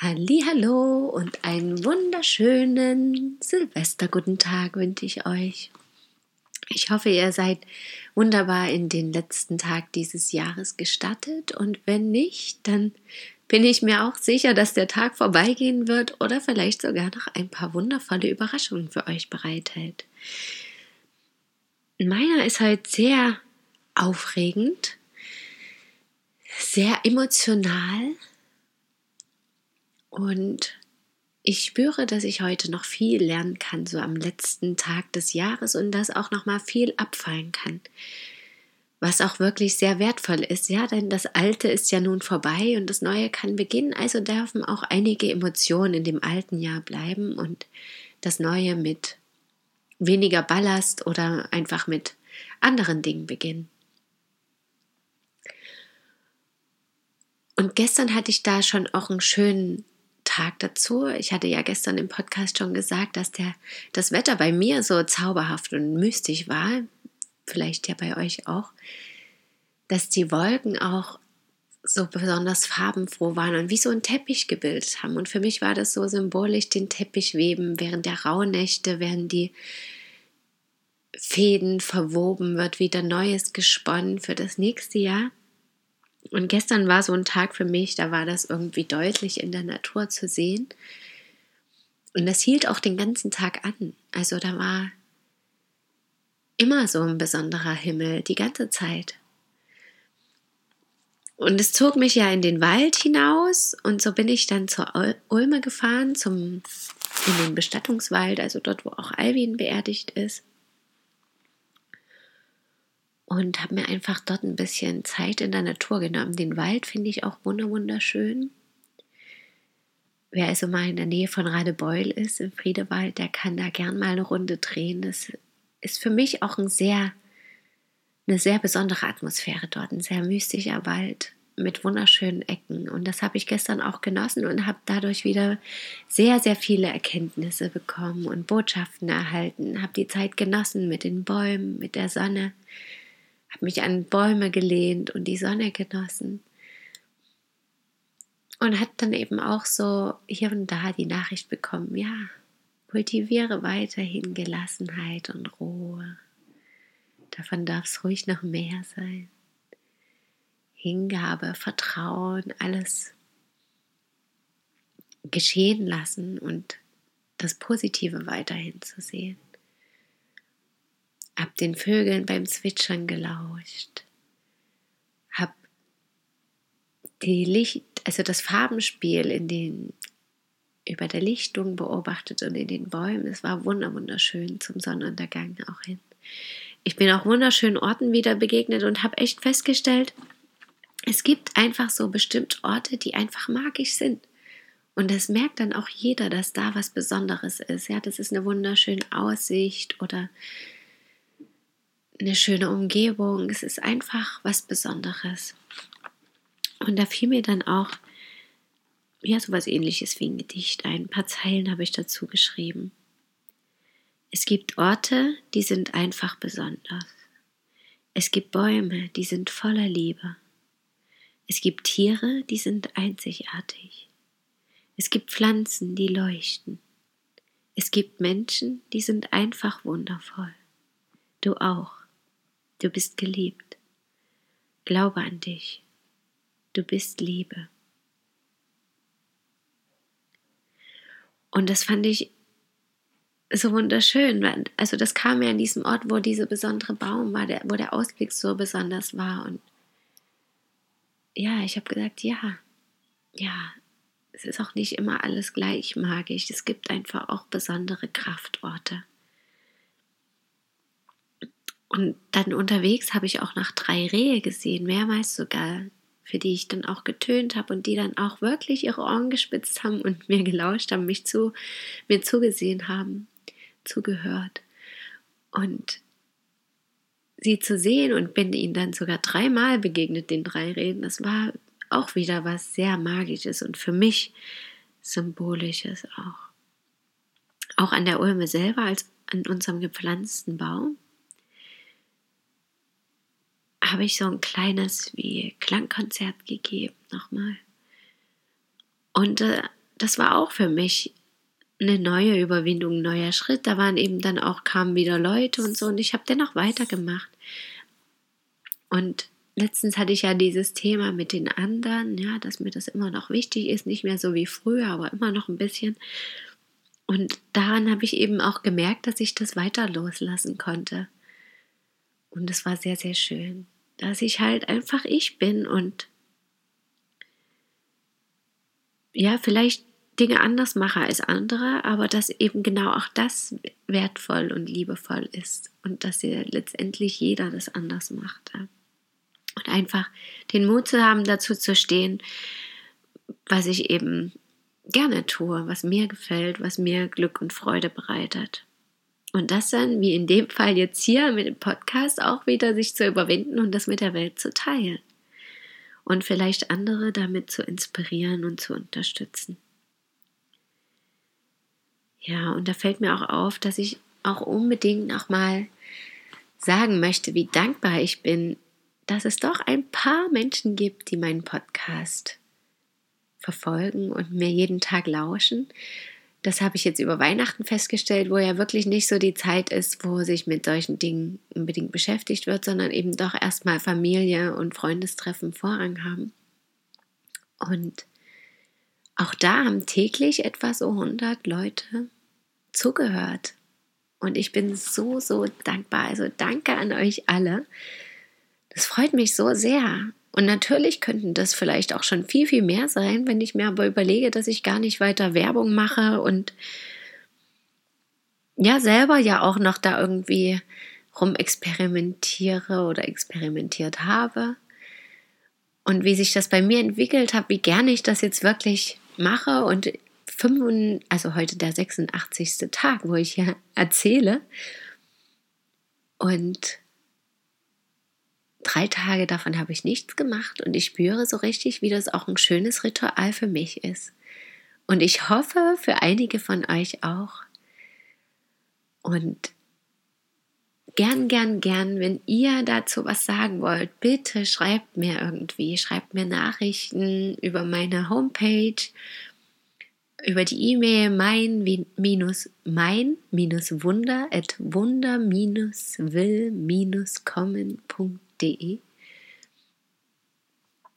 Hallo 0.00 1.06
und 1.12 1.44
einen 1.44 1.84
wunderschönen 1.84 3.36
Silvesterguten 3.40 4.38
Tag 4.38 4.76
wünsche 4.76 5.04
ich 5.04 5.26
euch. 5.26 5.72
Ich 6.68 6.90
hoffe, 6.90 7.08
ihr 7.08 7.32
seid 7.32 7.58
wunderbar 8.14 8.70
in 8.70 8.88
den 8.88 9.12
letzten 9.12 9.58
Tag 9.58 9.92
dieses 9.94 10.30
Jahres 10.30 10.76
gestartet 10.76 11.50
und 11.50 11.80
wenn 11.84 12.12
nicht, 12.12 12.60
dann 12.68 12.92
bin 13.48 13.64
ich 13.64 13.82
mir 13.82 14.04
auch 14.04 14.14
sicher, 14.14 14.54
dass 14.54 14.72
der 14.72 14.86
Tag 14.86 15.16
vorbeigehen 15.16 15.88
wird 15.88 16.20
oder 16.20 16.40
vielleicht 16.40 16.82
sogar 16.82 17.06
noch 17.06 17.26
ein 17.34 17.48
paar 17.48 17.74
wundervolle 17.74 18.30
Überraschungen 18.30 18.92
für 18.92 19.08
euch 19.08 19.30
bereithält. 19.30 20.04
Meiner 21.98 22.44
ist 22.44 22.60
halt 22.60 22.86
sehr 22.86 23.40
aufregend, 23.96 24.96
sehr 26.56 27.00
emotional 27.02 28.14
und 30.10 30.78
ich 31.42 31.64
spüre, 31.64 32.06
dass 32.06 32.24
ich 32.24 32.42
heute 32.42 32.70
noch 32.70 32.84
viel 32.84 33.22
lernen 33.22 33.58
kann, 33.58 33.86
so 33.86 33.98
am 33.98 34.16
letzten 34.16 34.76
Tag 34.76 35.12
des 35.12 35.32
Jahres 35.32 35.74
und 35.74 35.92
dass 35.92 36.10
auch 36.10 36.30
noch 36.30 36.46
mal 36.46 36.60
viel 36.60 36.92
abfallen 36.96 37.52
kann. 37.52 37.80
Was 39.00 39.20
auch 39.20 39.38
wirklich 39.38 39.76
sehr 39.76 39.98
wertvoll 39.98 40.40
ist, 40.40 40.68
ja, 40.68 40.88
denn 40.88 41.08
das 41.08 41.26
Alte 41.26 41.68
ist 41.68 41.90
ja 41.92 42.00
nun 42.00 42.20
vorbei 42.20 42.76
und 42.76 42.90
das 42.90 43.00
Neue 43.00 43.30
kann 43.30 43.54
beginnen, 43.54 43.94
also 43.94 44.20
dürfen 44.20 44.64
auch 44.64 44.82
einige 44.82 45.30
Emotionen 45.30 45.94
in 45.94 46.04
dem 46.04 46.22
alten 46.22 46.58
Jahr 46.58 46.80
bleiben 46.80 47.38
und 47.38 47.66
das 48.20 48.40
Neue 48.40 48.74
mit 48.74 49.16
weniger 50.00 50.42
Ballast 50.42 51.06
oder 51.06 51.48
einfach 51.52 51.86
mit 51.86 52.14
anderen 52.60 53.02
Dingen 53.02 53.26
beginnen. 53.26 53.68
Und 57.56 57.74
gestern 57.74 58.14
hatte 58.14 58.30
ich 58.30 58.42
da 58.42 58.62
schon 58.62 58.86
auch 58.88 59.10
einen 59.10 59.20
schönen 59.20 59.84
Tag 60.38 60.60
dazu. 60.60 61.08
Ich 61.08 61.32
hatte 61.32 61.48
ja 61.48 61.62
gestern 61.62 61.98
im 61.98 62.06
Podcast 62.06 62.58
schon 62.58 62.72
gesagt, 62.72 63.16
dass 63.16 63.32
der, 63.32 63.56
das 63.92 64.12
Wetter 64.12 64.36
bei 64.36 64.52
mir 64.52 64.84
so 64.84 65.02
zauberhaft 65.02 65.72
und 65.72 65.94
mystisch 65.94 66.46
war, 66.46 66.82
vielleicht 67.44 67.88
ja 67.88 67.96
bei 67.98 68.16
euch 68.16 68.46
auch, 68.46 68.70
dass 69.88 70.08
die 70.08 70.30
Wolken 70.30 70.78
auch 70.78 71.18
so 71.82 72.06
besonders 72.06 72.66
farbenfroh 72.66 73.34
waren 73.34 73.56
und 73.56 73.70
wie 73.70 73.76
so 73.76 73.90
ein 73.90 74.02
Teppich 74.02 74.46
gebildet 74.46 75.02
haben. 75.02 75.16
Und 75.16 75.28
für 75.28 75.40
mich 75.40 75.60
war 75.60 75.74
das 75.74 75.92
so 75.92 76.06
symbolisch, 76.06 76.68
den 76.68 76.88
Teppich 76.88 77.34
weben 77.34 77.80
während 77.80 78.06
der 78.06 78.24
Rauhnächte, 78.24 79.00
während 79.00 79.32
die 79.32 79.52
Fäden 81.16 81.80
verwoben 81.80 82.56
wird, 82.56 82.78
wieder 82.78 83.02
Neues 83.02 83.52
gesponnen 83.52 84.20
für 84.20 84.36
das 84.36 84.56
nächste 84.56 85.00
Jahr. 85.00 85.32
Und 86.30 86.48
gestern 86.48 86.88
war 86.88 87.02
so 87.02 87.12
ein 87.12 87.24
Tag 87.24 87.54
für 87.54 87.64
mich, 87.64 87.94
da 87.94 88.10
war 88.10 88.26
das 88.26 88.44
irgendwie 88.44 88.84
deutlich 88.84 89.40
in 89.42 89.52
der 89.52 89.62
Natur 89.62 90.08
zu 90.08 90.28
sehen. 90.28 90.68
Und 92.14 92.26
das 92.26 92.40
hielt 92.40 92.68
auch 92.68 92.80
den 92.80 92.96
ganzen 92.96 93.30
Tag 93.30 93.64
an. 93.64 93.94
Also 94.12 94.38
da 94.38 94.58
war 94.58 94.90
immer 96.56 96.88
so 96.88 97.02
ein 97.02 97.18
besonderer 97.18 97.74
Himmel, 97.74 98.22
die 98.22 98.34
ganze 98.34 98.70
Zeit. 98.70 99.14
Und 101.36 101.60
es 101.60 101.72
zog 101.72 101.94
mich 101.94 102.16
ja 102.16 102.32
in 102.32 102.42
den 102.42 102.60
Wald 102.60 102.96
hinaus 102.96 103.76
und 103.84 104.02
so 104.02 104.12
bin 104.12 104.26
ich 104.26 104.48
dann 104.48 104.66
zur 104.66 104.92
Ulme 105.28 105.60
gefahren, 105.60 106.16
zum, 106.16 106.62
in 107.26 107.44
den 107.44 107.54
Bestattungswald, 107.54 108.40
also 108.40 108.58
dort, 108.58 108.84
wo 108.84 108.90
auch 108.90 109.12
Alvin 109.12 109.56
beerdigt 109.56 110.10
ist 110.10 110.42
und 113.28 113.62
habe 113.62 113.74
mir 113.74 113.88
einfach 113.88 114.20
dort 114.20 114.42
ein 114.42 114.56
bisschen 114.56 115.04
Zeit 115.04 115.40
in 115.40 115.52
der 115.52 115.62
Natur 115.62 116.00
genommen. 116.00 116.34
Den 116.34 116.56
Wald 116.56 116.86
finde 116.86 117.10
ich 117.10 117.24
auch 117.24 117.36
wunderschön. 117.44 118.50
Wer 120.30 120.48
also 120.48 120.66
mal 120.66 120.88
in 120.88 120.96
der 120.96 121.06
Nähe 121.06 121.28
von 121.28 121.46
Radebeul 121.46 122.10
ist, 122.10 122.40
im 122.40 122.52
Friedewald, 122.52 123.18
der 123.18 123.28
kann 123.28 123.56
da 123.56 123.68
gern 123.70 123.98
mal 123.98 124.10
eine 124.10 124.22
Runde 124.22 124.56
drehen. 124.56 125.02
Das 125.02 125.32
ist 125.80 126.02
für 126.02 126.10
mich 126.10 126.42
auch 126.42 126.58
ein 126.58 126.68
sehr, 126.68 127.12
eine 128.26 128.38
sehr 128.38 128.58
besondere 128.58 129.06
Atmosphäre 129.06 129.68
dort, 129.68 129.92
ein 129.92 130.00
sehr 130.00 130.24
mystischer 130.24 130.84
Wald 130.86 131.32
mit 131.56 131.84
wunderschönen 131.84 132.42
Ecken. 132.42 132.88
Und 132.88 133.06
das 133.06 133.20
habe 133.22 133.36
ich 133.36 133.46
gestern 133.46 133.80
auch 133.80 134.00
genossen 134.00 134.46
und 134.46 134.66
habe 134.66 134.78
dadurch 134.86 135.24
wieder 135.24 135.58
sehr, 136.08 136.38
sehr 136.40 136.56
viele 136.56 136.86
Erkenntnisse 136.86 137.68
bekommen 137.68 138.26
und 138.26 138.46
Botschaften 138.46 139.08
erhalten. 139.08 139.82
Habe 139.82 139.92
die 139.94 140.06
Zeit 140.06 140.36
genossen 140.36 140.88
mit 140.88 141.04
den 141.04 141.24
Bäumen, 141.24 141.78
mit 141.78 141.94
der 141.94 142.08
Sonne 142.08 142.52
habe 143.50 143.64
mich 143.64 143.82
an 143.82 144.04
Bäume 144.04 144.50
gelehnt 144.50 145.10
und 145.10 145.24
die 145.24 145.36
Sonne 145.36 145.70
genossen. 145.70 146.42
Und 148.60 148.80
hat 148.80 148.90
dann 148.96 149.12
eben 149.12 149.38
auch 149.38 149.64
so 149.64 150.14
hier 150.26 150.50
und 150.50 150.66
da 150.66 150.92
die 150.92 151.06
Nachricht 151.06 151.48
bekommen, 151.48 151.96
ja, 151.96 152.12
kultiviere 152.88 153.62
weiterhin 153.62 154.34
Gelassenheit 154.34 155.30
und 155.30 155.60
Ruhe. 155.60 156.16
Davon 157.30 157.64
darf 157.64 157.84
es 157.84 158.02
ruhig 158.02 158.26
noch 158.26 158.42
mehr 158.42 158.82
sein. 158.96 159.28
Hingabe, 160.74 161.54
Vertrauen, 161.54 162.52
alles 162.58 163.12
geschehen 165.30 165.86
lassen 165.86 166.38
und 166.38 166.78
das 167.36 167.54
Positive 167.54 168.26
weiterhin 168.26 168.80
zu 168.82 169.00
sehen 169.00 169.36
hab 171.38 171.56
den 171.56 171.74
Vögeln 171.74 172.26
beim 172.26 172.46
Zwitschern 172.46 173.06
gelauscht, 173.06 174.04
hab 175.32 175.54
die 177.22 177.44
Licht, 177.44 177.84
also 178.04 178.22
das 178.22 178.40
Farbenspiel 178.40 179.26
in 179.26 179.48
den 179.48 179.92
über 180.88 181.06
der 181.06 181.20
Lichtung 181.20 181.76
beobachtet 181.76 182.42
und 182.42 182.54
in 182.54 182.66
den 182.66 182.88
Bäumen. 182.88 183.26
Es 183.26 183.44
war 183.44 183.64
wunderschön 183.64 184.58
zum 184.58 184.80
Sonnenuntergang 184.80 185.56
auch 185.70 185.82
hin. 185.82 186.00
Ich 186.82 186.96
bin 186.96 187.10
auch 187.10 187.26
wunderschönen 187.26 187.76
Orten 187.76 188.12
wieder 188.12 188.34
begegnet 188.34 188.82
und 188.82 189.02
habe 189.02 189.18
echt 189.18 189.42
festgestellt, 189.42 190.14
es 191.04 191.22
gibt 191.22 191.56
einfach 191.56 191.90
so 191.90 192.08
bestimmt 192.08 192.58
Orte, 192.62 192.96
die 192.96 193.14
einfach 193.14 193.48
magisch 193.48 193.92
sind. 193.92 194.26
Und 194.94 195.10
das 195.10 195.28
merkt 195.28 195.60
dann 195.60 195.72
auch 195.72 195.88
jeder, 195.88 196.28
dass 196.28 196.52
da 196.52 196.74
was 196.74 196.90
Besonderes 196.90 197.60
ist. 197.60 197.88
Ja, 197.88 198.00
das 198.00 198.18
ist 198.18 198.32
eine 198.32 198.44
wunderschöne 198.44 199.04
Aussicht 199.10 200.00
oder 200.02 200.28
eine 202.20 202.34
schöne 202.34 202.70
Umgebung. 202.70 203.48
Es 203.50 203.62
ist 203.62 203.82
einfach 203.82 204.40
was 204.44 204.62
Besonderes. 204.62 205.54
Und 206.80 206.96
da 206.96 207.06
fiel 207.06 207.28
mir 207.28 207.42
dann 207.42 207.62
auch 207.62 207.90
ja 209.22 209.40
so 209.40 209.52
was 209.52 209.66
ähnliches 209.66 210.20
wie 210.20 210.28
ein 210.28 210.38
Gedicht 210.38 210.84
ein. 210.84 211.02
Ein 211.02 211.08
paar 211.08 211.26
Zeilen 211.26 211.70
habe 211.70 211.82
ich 211.82 211.92
dazu 211.92 212.26
geschrieben. 212.26 212.92
Es 214.30 214.44
gibt 214.44 214.78
Orte, 214.78 215.36
die 215.54 215.62
sind 215.62 215.94
einfach 215.94 216.36
besonders. 216.36 217.04
Es 218.14 218.30
gibt 218.30 218.50
Bäume, 218.50 219.08
die 219.10 219.24
sind 219.24 219.48
voller 219.48 219.88
Liebe. 219.88 220.36
Es 221.46 221.60
gibt 221.60 221.84
Tiere, 221.84 222.42
die 222.50 222.58
sind 222.58 222.96
einzigartig. 222.96 224.08
Es 224.96 225.08
gibt 225.08 225.30
Pflanzen, 225.30 225.94
die 225.94 226.08
leuchten. 226.08 226.78
Es 227.74 227.90
gibt 227.90 228.20
Menschen, 228.20 228.82
die 228.92 229.00
sind 229.00 229.32
einfach 229.32 229.84
wundervoll. 229.84 230.52
Du 231.40 231.54
auch. 231.54 231.97
Du 232.80 232.90
bist 232.90 233.16
geliebt. 233.16 233.76
Glaube 234.84 235.20
an 235.20 235.40
dich. 235.40 235.82
Du 236.72 236.82
bist 236.82 237.20
Liebe. 237.20 237.68
Und 241.50 241.68
das 241.68 241.84
fand 241.84 242.06
ich 242.06 242.30
so 243.52 243.72
wunderschön. 243.72 244.44
Also 244.76 244.96
das 244.96 245.14
kam 245.14 245.42
ja 245.42 245.50
an 245.50 245.58
diesem 245.58 245.84
Ort, 245.84 246.02
wo 246.04 246.18
dieser 246.18 246.46
besondere 246.46 246.94
Baum 246.94 247.32
war, 247.32 247.48
wo 247.64 247.76
der 247.76 247.92
Ausblick 247.92 248.32
so 248.32 248.54
besonders 248.54 249.16
war. 249.16 249.46
Und 249.46 249.60
ja, 251.34 251.60
ich 251.60 251.76
habe 251.76 251.92
gesagt, 251.92 252.22
ja, 252.22 252.58
ja, 253.32 253.72
es 254.32 254.44
ist 254.44 254.60
auch 254.60 254.74
nicht 254.74 254.92
immer 254.92 255.24
alles 255.24 255.52
gleich 255.52 255.96
magisch. 255.96 256.48
Es 256.50 256.64
gibt 256.64 256.90
einfach 256.90 257.28
auch 257.28 257.46
besondere 257.46 258.06
Kraftorte. 258.06 259.02
Und 261.88 262.16
dann 262.32 262.52
unterwegs 262.52 263.14
habe 263.14 263.26
ich 263.26 263.40
auch 263.40 263.54
noch 263.54 263.70
drei 263.70 264.06
Rehe 264.06 264.40
gesehen, 264.40 264.84
mehrmals 264.84 265.34
sogar. 265.34 265.82
für 266.28 266.38
die 266.38 266.52
ich 266.52 266.68
dann 266.68 266.84
auch 266.84 267.04
getönt 267.04 267.56
habe 267.56 267.72
und 267.72 267.86
die 267.86 267.96
dann 267.96 268.18
auch 268.18 268.42
wirklich 268.42 268.84
ihre 268.84 269.00
Ohren 269.00 269.30
gespitzt 269.30 269.82
haben 269.82 270.02
und 270.02 270.28
mir 270.28 270.44
gelauscht 270.44 270.92
haben, 270.92 271.06
mich 271.06 271.24
zu 271.24 271.54
mir 272.06 272.20
zugesehen 272.20 272.86
haben, 272.86 273.28
zugehört. 273.84 274.60
Und 275.50 276.02
sie 277.38 277.60
zu 277.60 277.78
sehen 277.78 278.12
und 278.12 278.34
bin 278.34 278.52
ihnen 278.52 278.74
dann 278.74 278.92
sogar 278.92 279.16
dreimal 279.18 279.78
begegnet, 279.78 280.28
den 280.28 280.44
drei 280.44 280.72
Reden, 280.72 281.00
das 281.00 281.24
war 281.24 281.54
auch 281.88 282.14
wieder 282.14 282.44
was 282.44 282.74
sehr 282.74 282.98
Magisches 282.98 283.62
und 283.62 283.78
für 283.78 283.92
mich 283.92 284.34
Symbolisches 285.00 286.06
auch. 286.18 286.50
Auch 287.78 287.92
an 287.92 288.04
der 288.04 288.20
Ulme 288.20 288.46
selber, 288.46 288.82
als 288.82 289.10
an 289.32 289.44
unserem 289.48 289.80
gepflanzten 289.80 290.58
Baum, 290.58 290.98
habe 293.92 294.04
ich 294.04 294.16
so 294.16 294.26
ein 294.26 294.40
kleines 294.40 295.10
wie 295.14 295.56
Klangkonzert 295.60 296.46
gegeben 296.46 296.94
nochmal. 297.10 297.56
Und 299.12 299.40
äh, 299.40 299.62
das 299.96 300.18
war 300.18 300.36
auch 300.36 300.52
für 300.52 300.68
mich 300.68 301.12
eine 301.80 301.98
neue 301.98 302.40
Überwindung, 302.40 302.98
ein 302.98 303.02
neuer 303.02 303.32
Schritt. 303.32 303.66
Da 303.66 303.76
waren 303.76 303.96
eben 303.96 304.20
dann 304.20 304.38
auch, 304.38 304.64
kamen 304.64 304.94
wieder 304.94 305.18
Leute 305.18 305.62
und 305.62 305.76
so 305.76 305.86
und 305.86 305.98
ich 305.98 306.12
habe 306.12 306.24
dennoch 306.28 306.54
weitergemacht. 306.54 307.28
Und 308.90 309.28
letztens 309.54 309.96
hatte 309.96 310.12
ich 310.12 310.22
ja 310.22 310.34
dieses 310.34 310.72
Thema 310.72 311.12
mit 311.12 311.32
den 311.32 311.48
anderen, 311.48 312.16
ja, 312.18 312.38
dass 312.38 312.60
mir 312.60 312.70
das 312.70 312.88
immer 312.88 313.10
noch 313.10 313.30
wichtig 313.30 313.68
ist, 313.68 313.86
nicht 313.86 314.04
mehr 314.04 314.18
so 314.18 314.34
wie 314.34 314.46
früher, 314.46 314.88
aber 314.88 315.12
immer 315.12 315.32
noch 315.32 315.48
ein 315.48 315.58
bisschen. 315.58 315.96
Und 317.06 317.38
daran 317.52 317.90
habe 317.90 318.04
ich 318.04 318.16
eben 318.16 318.40
auch 318.40 318.62
gemerkt, 318.62 319.06
dass 319.06 319.20
ich 319.20 319.34
das 319.34 319.56
weiter 319.56 319.88
loslassen 319.88 320.58
konnte. 320.58 321.08
Und 322.30 322.50
es 322.50 322.64
war 322.66 322.76
sehr, 322.76 322.96
sehr 322.96 323.14
schön, 323.14 323.66
dass 323.98 324.22
ich 324.22 324.40
halt 324.40 324.68
einfach 324.68 325.04
ich 325.04 325.38
bin 325.38 325.66
und 325.66 326.08
ja, 329.12 329.38
vielleicht 329.38 329.84
Dinge 330.18 330.40
anders 330.40 330.74
mache 330.74 331.00
als 331.00 331.20
andere, 331.20 331.84
aber 331.84 332.08
dass 332.08 332.30
eben 332.30 332.62
genau 332.62 332.92
auch 332.92 333.08
das 333.14 333.54
wertvoll 333.86 334.52
und 334.52 334.68
liebevoll 334.68 335.28
ist 335.32 335.70
und 335.84 336.04
dass 336.04 336.22
ja 336.22 336.42
letztendlich 336.44 337.20
jeder 337.20 337.50
das 337.50 337.68
anders 337.68 338.10
macht. 338.10 338.52
Und 338.54 339.68
einfach 339.68 340.08
den 340.52 340.66
Mut 340.66 340.88
zu 340.88 341.02
haben, 341.02 341.24
dazu 341.24 341.54
zu 341.54 341.74
stehen, 341.74 342.20
was 343.46 343.66
ich 343.66 343.90
eben 343.90 344.32
gerne 344.86 345.26
tue, 345.26 345.66
was 345.66 345.84
mir 345.84 346.08
gefällt, 346.08 346.60
was 346.60 346.78
mir 346.78 347.08
Glück 347.08 347.40
und 347.40 347.52
Freude 347.52 347.90
bereitet. 347.90 348.64
Und 349.32 349.50
das 349.50 349.70
dann, 349.70 350.00
wie 350.00 350.14
in 350.14 350.26
dem 350.26 350.48
Fall 350.48 350.76
jetzt 350.78 351.02
hier 351.04 351.32
mit 351.32 351.46
dem 351.46 351.56
Podcast, 351.56 352.22
auch 352.22 352.46
wieder 352.46 352.74
sich 352.74 352.94
zu 352.94 353.06
überwinden 353.06 353.58
und 353.58 353.72
das 353.72 353.86
mit 353.86 354.00
der 354.00 354.14
Welt 354.14 354.38
zu 354.38 354.50
teilen. 354.50 355.00
Und 356.04 356.24
vielleicht 356.24 356.70
andere 356.70 357.12
damit 357.12 357.50
zu 357.50 357.62
inspirieren 357.62 358.44
und 358.44 358.60
zu 358.60 358.72
unterstützen. 358.74 359.58
Ja, 362.20 362.52
und 362.52 362.68
da 362.68 362.74
fällt 362.74 363.00
mir 363.00 363.14
auch 363.14 363.28
auf, 363.28 363.58
dass 363.58 363.78
ich 363.78 363.98
auch 364.22 364.40
unbedingt 364.40 365.06
nochmal 365.06 365.66
sagen 366.58 366.98
möchte, 367.00 367.34
wie 367.34 367.46
dankbar 367.46 368.00
ich 368.00 368.22
bin, 368.22 368.56
dass 369.06 369.24
es 369.24 369.36
doch 369.36 369.60
ein 369.60 369.88
paar 369.90 370.28
Menschen 370.30 370.76
gibt, 370.76 371.10
die 371.10 371.16
meinen 371.16 371.42
Podcast 371.42 372.38
verfolgen 373.38 374.10
und 374.12 374.32
mir 374.32 374.50
jeden 374.50 374.80
Tag 374.80 375.06
lauschen. 375.06 375.68
Das 376.42 376.60
habe 376.60 376.76
ich 376.76 376.84
jetzt 376.84 377.00
über 377.00 377.18
Weihnachten 377.18 377.64
festgestellt, 377.64 378.30
wo 378.30 378.38
ja 378.38 378.58
wirklich 378.58 378.86
nicht 378.86 379.08
so 379.08 379.18
die 379.18 379.34
Zeit 379.34 379.70
ist, 379.70 380.04
wo 380.04 380.22
sich 380.22 380.46
mit 380.46 380.64
solchen 380.64 380.98
Dingen 380.98 381.40
unbedingt 381.54 381.90
beschäftigt 381.90 382.46
wird, 382.46 382.64
sondern 382.64 382.92
eben 382.92 383.16
doch 383.16 383.34
erstmal 383.34 383.80
Familie 383.80 384.54
und 384.54 384.74
Freundestreffen 384.76 385.52
Vorrang 385.52 386.04
haben. 386.04 386.32
Und 387.58 388.06
auch 389.16 389.34
da 389.34 389.64
haben 389.64 389.84
täglich 389.84 390.44
etwa 390.44 390.72
so 390.72 390.90
100 390.90 391.46
Leute 391.46 392.08
zugehört. 392.72 393.54
Und 394.20 394.36
ich 394.36 394.52
bin 394.52 394.76
so, 394.76 395.18
so 395.18 395.46
dankbar. 395.64 396.06
Also 396.06 396.28
danke 396.36 396.76
an 396.76 396.92
euch 396.92 397.28
alle. 397.28 397.66
Das 398.70 398.86
freut 398.86 399.12
mich 399.12 399.34
so 399.34 399.54
sehr. 399.54 400.12
Und 400.32 400.44
natürlich 400.44 401.00
könnten 401.00 401.34
das 401.34 401.54
vielleicht 401.54 401.94
auch 401.94 402.02
schon 402.02 402.24
viel, 402.24 402.46
viel 402.46 402.62
mehr 402.62 402.88
sein, 402.88 403.26
wenn 403.26 403.40
ich 403.40 403.54
mir 403.54 403.68
aber 403.68 403.86
überlege, 403.86 404.30
dass 404.30 404.46
ich 404.46 404.62
gar 404.62 404.78
nicht 404.78 405.00
weiter 405.00 405.34
Werbung 405.34 405.74
mache 405.74 406.20
und 406.20 406.52
ja, 408.56 408.80
selber 408.80 409.18
ja 409.18 409.40
auch 409.40 409.58
noch 409.58 409.78
da 409.78 410.00
irgendwie 410.00 410.60
rumexperimentiere 411.20 412.82
oder 412.86 413.08
experimentiert 413.08 414.04
habe. 414.04 414.56
Und 415.84 416.04
wie 416.04 416.14
sich 416.14 416.32
das 416.32 416.48
bei 416.48 416.60
mir 416.60 416.80
entwickelt 416.80 417.34
hat, 417.34 417.48
wie 417.48 417.58
gerne 417.58 417.92
ich 417.92 418.02
das 418.02 418.20
jetzt 418.20 418.42
wirklich 418.42 418.98
mache 419.16 419.64
und 419.64 419.92
5, 420.26 421.02
also 421.08 421.34
heute 421.34 421.56
der 421.56 421.72
86. 421.72 422.68
Tag, 422.70 423.00
wo 423.04 423.14
ich 423.14 423.32
hier 423.32 423.56
erzähle. 423.74 424.40
Und 426.18 426.78
drei 428.68 428.86
Tage 428.86 429.26
davon 429.26 429.58
habe 429.58 429.72
ich 429.72 429.84
nichts 429.84 430.16
gemacht 430.16 430.60
und 430.64 430.74
ich 430.76 430.84
spüre 430.84 431.26
so 431.26 431.38
richtig, 431.38 431.82
wie 431.82 431.90
das 431.90 432.08
auch 432.08 432.28
ein 432.28 432.36
schönes 432.36 432.84
Ritual 432.84 433.32
für 433.32 433.46
mich 433.46 433.82
ist. 433.84 434.12
Und 434.86 435.02
ich 435.02 435.28
hoffe 435.28 435.76
für 435.80 436.02
einige 436.02 436.38
von 436.38 436.64
euch 436.70 437.02
auch. 437.02 437.42
Und 439.02 439.52
gern, 440.96 441.28
gern, 441.28 441.60
gern, 441.60 441.98
wenn 442.00 442.20
ihr 442.26 442.62
dazu 442.62 443.04
was 443.04 443.24
sagen 443.24 443.60
wollt, 443.60 444.00
bitte 444.00 444.46
schreibt 444.46 444.96
mir 444.96 445.20
irgendwie, 445.20 445.78
schreibt 445.78 446.14
mir 446.14 446.26
Nachrichten 446.26 447.36
über 447.36 447.64
meine 447.64 448.08
Homepage 448.08 448.74
über 450.26 450.44
die 450.44 450.72
E-Mail 450.72 451.10
mein 451.10 451.86
minus 451.96 452.50
mein 452.64 453.16
minus 453.30 453.84
wunder 453.84 454.26
at 454.32 454.56
wunder 454.58 455.18
kommen.de. 458.38 458.78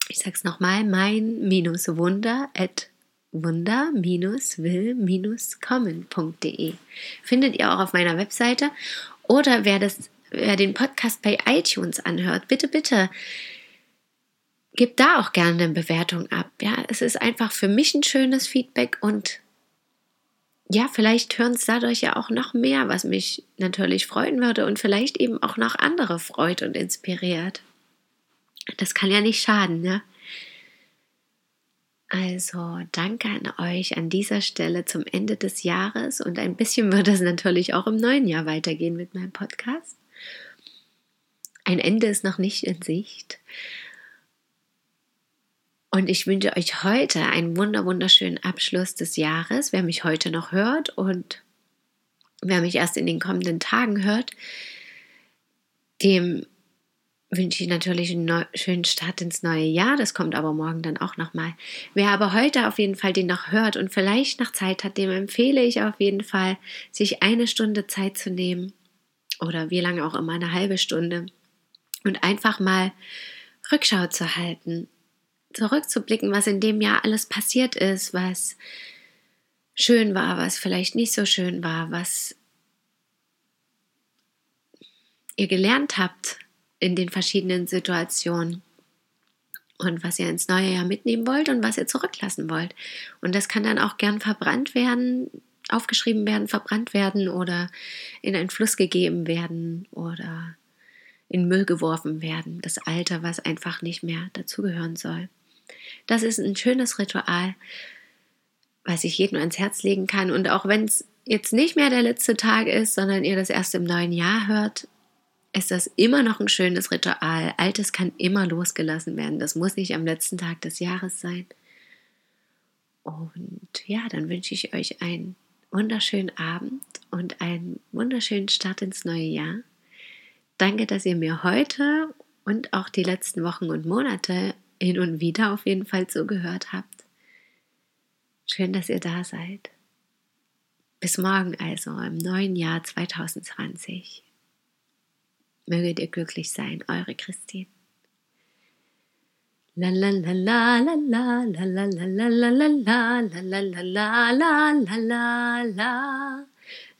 Ich 0.08 0.18
sag's 0.18 0.44
nochmal, 0.44 0.84
mein 0.84 1.48
minus 1.48 1.88
wunder 1.96 2.50
at 2.56 2.88
wunder 3.30 3.90
minus 3.92 4.58
will 4.58 4.94
minus 4.94 5.60
kommen.de. 5.60 6.74
Findet 7.22 7.58
ihr 7.58 7.72
auch 7.72 7.78
auf 7.78 7.92
meiner 7.92 8.18
Webseite. 8.18 8.70
Oder 9.22 9.64
wer 9.64 9.78
das, 9.78 10.10
wer 10.30 10.56
den 10.56 10.74
Podcast 10.74 11.22
bei 11.22 11.38
iTunes 11.46 12.00
anhört, 12.00 12.48
bitte, 12.48 12.68
bitte 12.68 13.10
gib 14.74 14.96
da 14.96 15.20
auch 15.20 15.32
gerne 15.32 15.64
eine 15.64 15.72
Bewertung 15.72 16.30
ab. 16.30 16.50
Ja, 16.60 16.84
es 16.88 17.00
ist 17.00 17.20
einfach 17.20 17.52
für 17.52 17.68
mich 17.68 17.94
ein 17.94 18.02
schönes 18.02 18.46
Feedback 18.46 18.98
und 19.00 19.40
ja, 20.74 20.88
vielleicht 20.90 21.38
hören 21.38 21.52
es 21.52 21.66
dadurch 21.66 22.00
ja 22.00 22.16
auch 22.16 22.30
noch 22.30 22.54
mehr, 22.54 22.88
was 22.88 23.04
mich 23.04 23.44
natürlich 23.58 24.06
freuen 24.06 24.40
würde 24.40 24.64
und 24.64 24.78
vielleicht 24.78 25.18
eben 25.18 25.42
auch 25.42 25.56
noch 25.56 25.74
andere 25.74 26.18
freut 26.18 26.62
und 26.62 26.76
inspiriert. 26.76 27.62
Das 28.78 28.94
kann 28.94 29.10
ja 29.10 29.20
nicht 29.20 29.42
schaden, 29.42 29.84
ja. 29.84 30.02
Also 32.08 32.78
danke 32.92 33.28
an 33.28 33.52
euch 33.58 33.96
an 33.96 34.10
dieser 34.10 34.40
Stelle 34.40 34.84
zum 34.84 35.04
Ende 35.10 35.36
des 35.36 35.62
Jahres 35.62 36.20
und 36.20 36.38
ein 36.38 36.56
bisschen 36.56 36.92
wird 36.92 37.08
es 37.08 37.20
natürlich 37.20 37.74
auch 37.74 37.86
im 37.86 37.96
neuen 37.96 38.26
Jahr 38.26 38.46
weitergehen 38.46 38.96
mit 38.96 39.14
meinem 39.14 39.32
Podcast. 39.32 39.96
Ein 41.64 41.78
Ende 41.78 42.08
ist 42.08 42.24
noch 42.24 42.38
nicht 42.38 42.64
in 42.64 42.82
Sicht. 42.82 43.38
Und 45.94 46.08
ich 46.08 46.26
wünsche 46.26 46.56
euch 46.56 46.84
heute 46.84 47.20
einen 47.20 47.54
wunder 47.58 47.84
wunderschönen 47.84 48.42
Abschluss 48.42 48.94
des 48.94 49.16
Jahres, 49.16 49.74
wer 49.74 49.82
mich 49.82 50.04
heute 50.04 50.30
noch 50.30 50.50
hört 50.50 50.88
und 50.96 51.42
wer 52.40 52.62
mich 52.62 52.76
erst 52.76 52.96
in 52.96 53.04
den 53.04 53.20
kommenden 53.20 53.60
Tagen 53.60 54.02
hört, 54.02 54.30
dem 56.02 56.46
wünsche 57.28 57.62
ich 57.62 57.68
natürlich 57.68 58.10
einen 58.10 58.46
schönen 58.54 58.84
Start 58.84 59.20
ins 59.20 59.42
neue 59.42 59.66
Jahr. 59.66 59.98
Das 59.98 60.14
kommt 60.14 60.34
aber 60.34 60.54
morgen 60.54 60.80
dann 60.80 60.96
auch 60.96 61.18
nochmal. 61.18 61.52
Wer 61.92 62.08
aber 62.08 62.32
heute 62.32 62.68
auf 62.68 62.78
jeden 62.78 62.96
Fall 62.96 63.12
den 63.12 63.26
noch 63.26 63.52
hört 63.52 63.76
und 63.76 63.92
vielleicht 63.92 64.40
noch 64.40 64.52
Zeit 64.52 64.84
hat, 64.84 64.96
dem 64.96 65.10
empfehle 65.10 65.62
ich 65.62 65.82
auf 65.82 65.94
jeden 65.98 66.24
Fall, 66.24 66.56
sich 66.90 67.22
eine 67.22 67.46
Stunde 67.46 67.86
Zeit 67.86 68.16
zu 68.16 68.30
nehmen 68.30 68.72
oder 69.40 69.68
wie 69.68 69.80
lange 69.80 70.06
auch 70.06 70.14
immer, 70.14 70.32
eine 70.32 70.52
halbe 70.52 70.78
Stunde 70.78 71.26
und 72.04 72.24
einfach 72.24 72.60
mal 72.60 72.92
Rückschau 73.70 74.06
zu 74.06 74.36
halten 74.36 74.88
zurückzublicken, 75.54 76.32
was 76.32 76.46
in 76.46 76.60
dem 76.60 76.80
Jahr 76.80 77.04
alles 77.04 77.26
passiert 77.26 77.76
ist, 77.76 78.14
was 78.14 78.56
schön 79.74 80.14
war, 80.14 80.36
was 80.36 80.58
vielleicht 80.58 80.94
nicht 80.94 81.12
so 81.12 81.24
schön 81.24 81.62
war, 81.62 81.90
was 81.90 82.36
ihr 85.36 85.46
gelernt 85.48 85.98
habt 85.98 86.38
in 86.78 86.96
den 86.96 87.08
verschiedenen 87.08 87.66
Situationen 87.66 88.62
und 89.78 90.04
was 90.04 90.18
ihr 90.18 90.28
ins 90.28 90.48
neue 90.48 90.74
Jahr 90.74 90.84
mitnehmen 90.84 91.26
wollt 91.26 91.48
und 91.48 91.62
was 91.62 91.78
ihr 91.78 91.86
zurücklassen 91.86 92.50
wollt. 92.50 92.74
Und 93.20 93.34
das 93.34 93.48
kann 93.48 93.64
dann 93.64 93.78
auch 93.78 93.96
gern 93.96 94.20
verbrannt 94.20 94.74
werden, 94.74 95.30
aufgeschrieben 95.68 96.26
werden, 96.26 96.48
verbrannt 96.48 96.94
werden 96.94 97.28
oder 97.28 97.70
in 98.20 98.36
einen 98.36 98.50
Fluss 98.50 98.76
gegeben 98.76 99.26
werden 99.26 99.86
oder 99.90 100.56
in 101.28 101.48
Müll 101.48 101.64
geworfen 101.64 102.20
werden, 102.20 102.60
das 102.60 102.78
Alte, 102.78 103.22
was 103.22 103.40
einfach 103.40 103.80
nicht 103.80 104.02
mehr 104.02 104.28
dazugehören 104.34 104.96
soll. 104.96 105.28
Das 106.06 106.22
ist 106.22 106.38
ein 106.38 106.56
schönes 106.56 106.98
Ritual, 106.98 107.54
was 108.84 109.04
ich 109.04 109.18
jedem 109.18 109.38
ans 109.38 109.58
Herz 109.58 109.82
legen 109.82 110.06
kann. 110.06 110.30
Und 110.30 110.48
auch 110.48 110.66
wenn 110.66 110.84
es 110.84 111.04
jetzt 111.24 111.52
nicht 111.52 111.76
mehr 111.76 111.90
der 111.90 112.02
letzte 112.02 112.36
Tag 112.36 112.66
ist, 112.66 112.94
sondern 112.94 113.24
ihr 113.24 113.36
das 113.36 113.50
erst 113.50 113.74
im 113.74 113.84
neuen 113.84 114.12
Jahr 114.12 114.46
hört, 114.48 114.88
ist 115.52 115.70
das 115.70 115.90
immer 115.96 116.22
noch 116.22 116.40
ein 116.40 116.48
schönes 116.48 116.90
Ritual. 116.90 117.54
Altes 117.58 117.92
kann 117.92 118.12
immer 118.16 118.46
losgelassen 118.46 119.16
werden. 119.16 119.38
Das 119.38 119.54
muss 119.54 119.76
nicht 119.76 119.94
am 119.94 120.06
letzten 120.06 120.38
Tag 120.38 120.60
des 120.62 120.78
Jahres 120.78 121.20
sein. 121.20 121.46
Und 123.02 123.82
ja, 123.86 124.00
dann 124.10 124.28
wünsche 124.28 124.54
ich 124.54 124.74
euch 124.74 125.02
einen 125.02 125.36
wunderschönen 125.70 126.36
Abend 126.36 126.82
und 127.10 127.40
einen 127.40 127.80
wunderschönen 127.92 128.48
Start 128.48 128.82
ins 128.82 129.04
neue 129.04 129.22
Jahr. 129.22 129.56
Danke, 130.58 130.86
dass 130.86 131.04
ihr 131.04 131.16
mir 131.16 131.42
heute 131.42 132.14
und 132.44 132.72
auch 132.72 132.88
die 132.88 133.02
letzten 133.02 133.42
Wochen 133.42 133.70
und 133.70 133.86
Monate 133.86 134.54
hin 134.82 134.98
und 134.98 135.20
wieder 135.20 135.52
auf 135.52 135.66
jeden 135.66 135.86
Fall 135.86 136.06
zugehört 136.08 136.72
habt. 136.72 137.04
Schön, 138.46 138.72
dass 138.72 138.88
ihr 138.88 139.00
da 139.00 139.24
seid. 139.24 139.70
Bis 141.00 141.18
morgen 141.18 141.56
also 141.58 141.90
im 141.98 142.18
neuen 142.18 142.56
Jahr 142.56 142.82
2020. 142.82 144.24
Möget 145.66 146.00
ihr 146.00 146.08
glücklich 146.08 146.52
sein, 146.52 146.84
eure 146.88 147.14
Christine. 147.14 147.66
La 149.74 149.88
la 149.88 150.10
la 150.10 150.32
la 150.32 150.78
la 150.80 150.94
la 150.94 151.44
la 151.44 151.84
la 151.86 151.86
la 151.86 152.48
la 152.48 152.48
la 152.50 152.68
la 152.68 153.20
la 153.20 153.60
la 153.60 153.82
la 153.82 154.32
la 154.32 154.72
la 154.72 154.96
la 154.96 155.62
la 155.64 156.51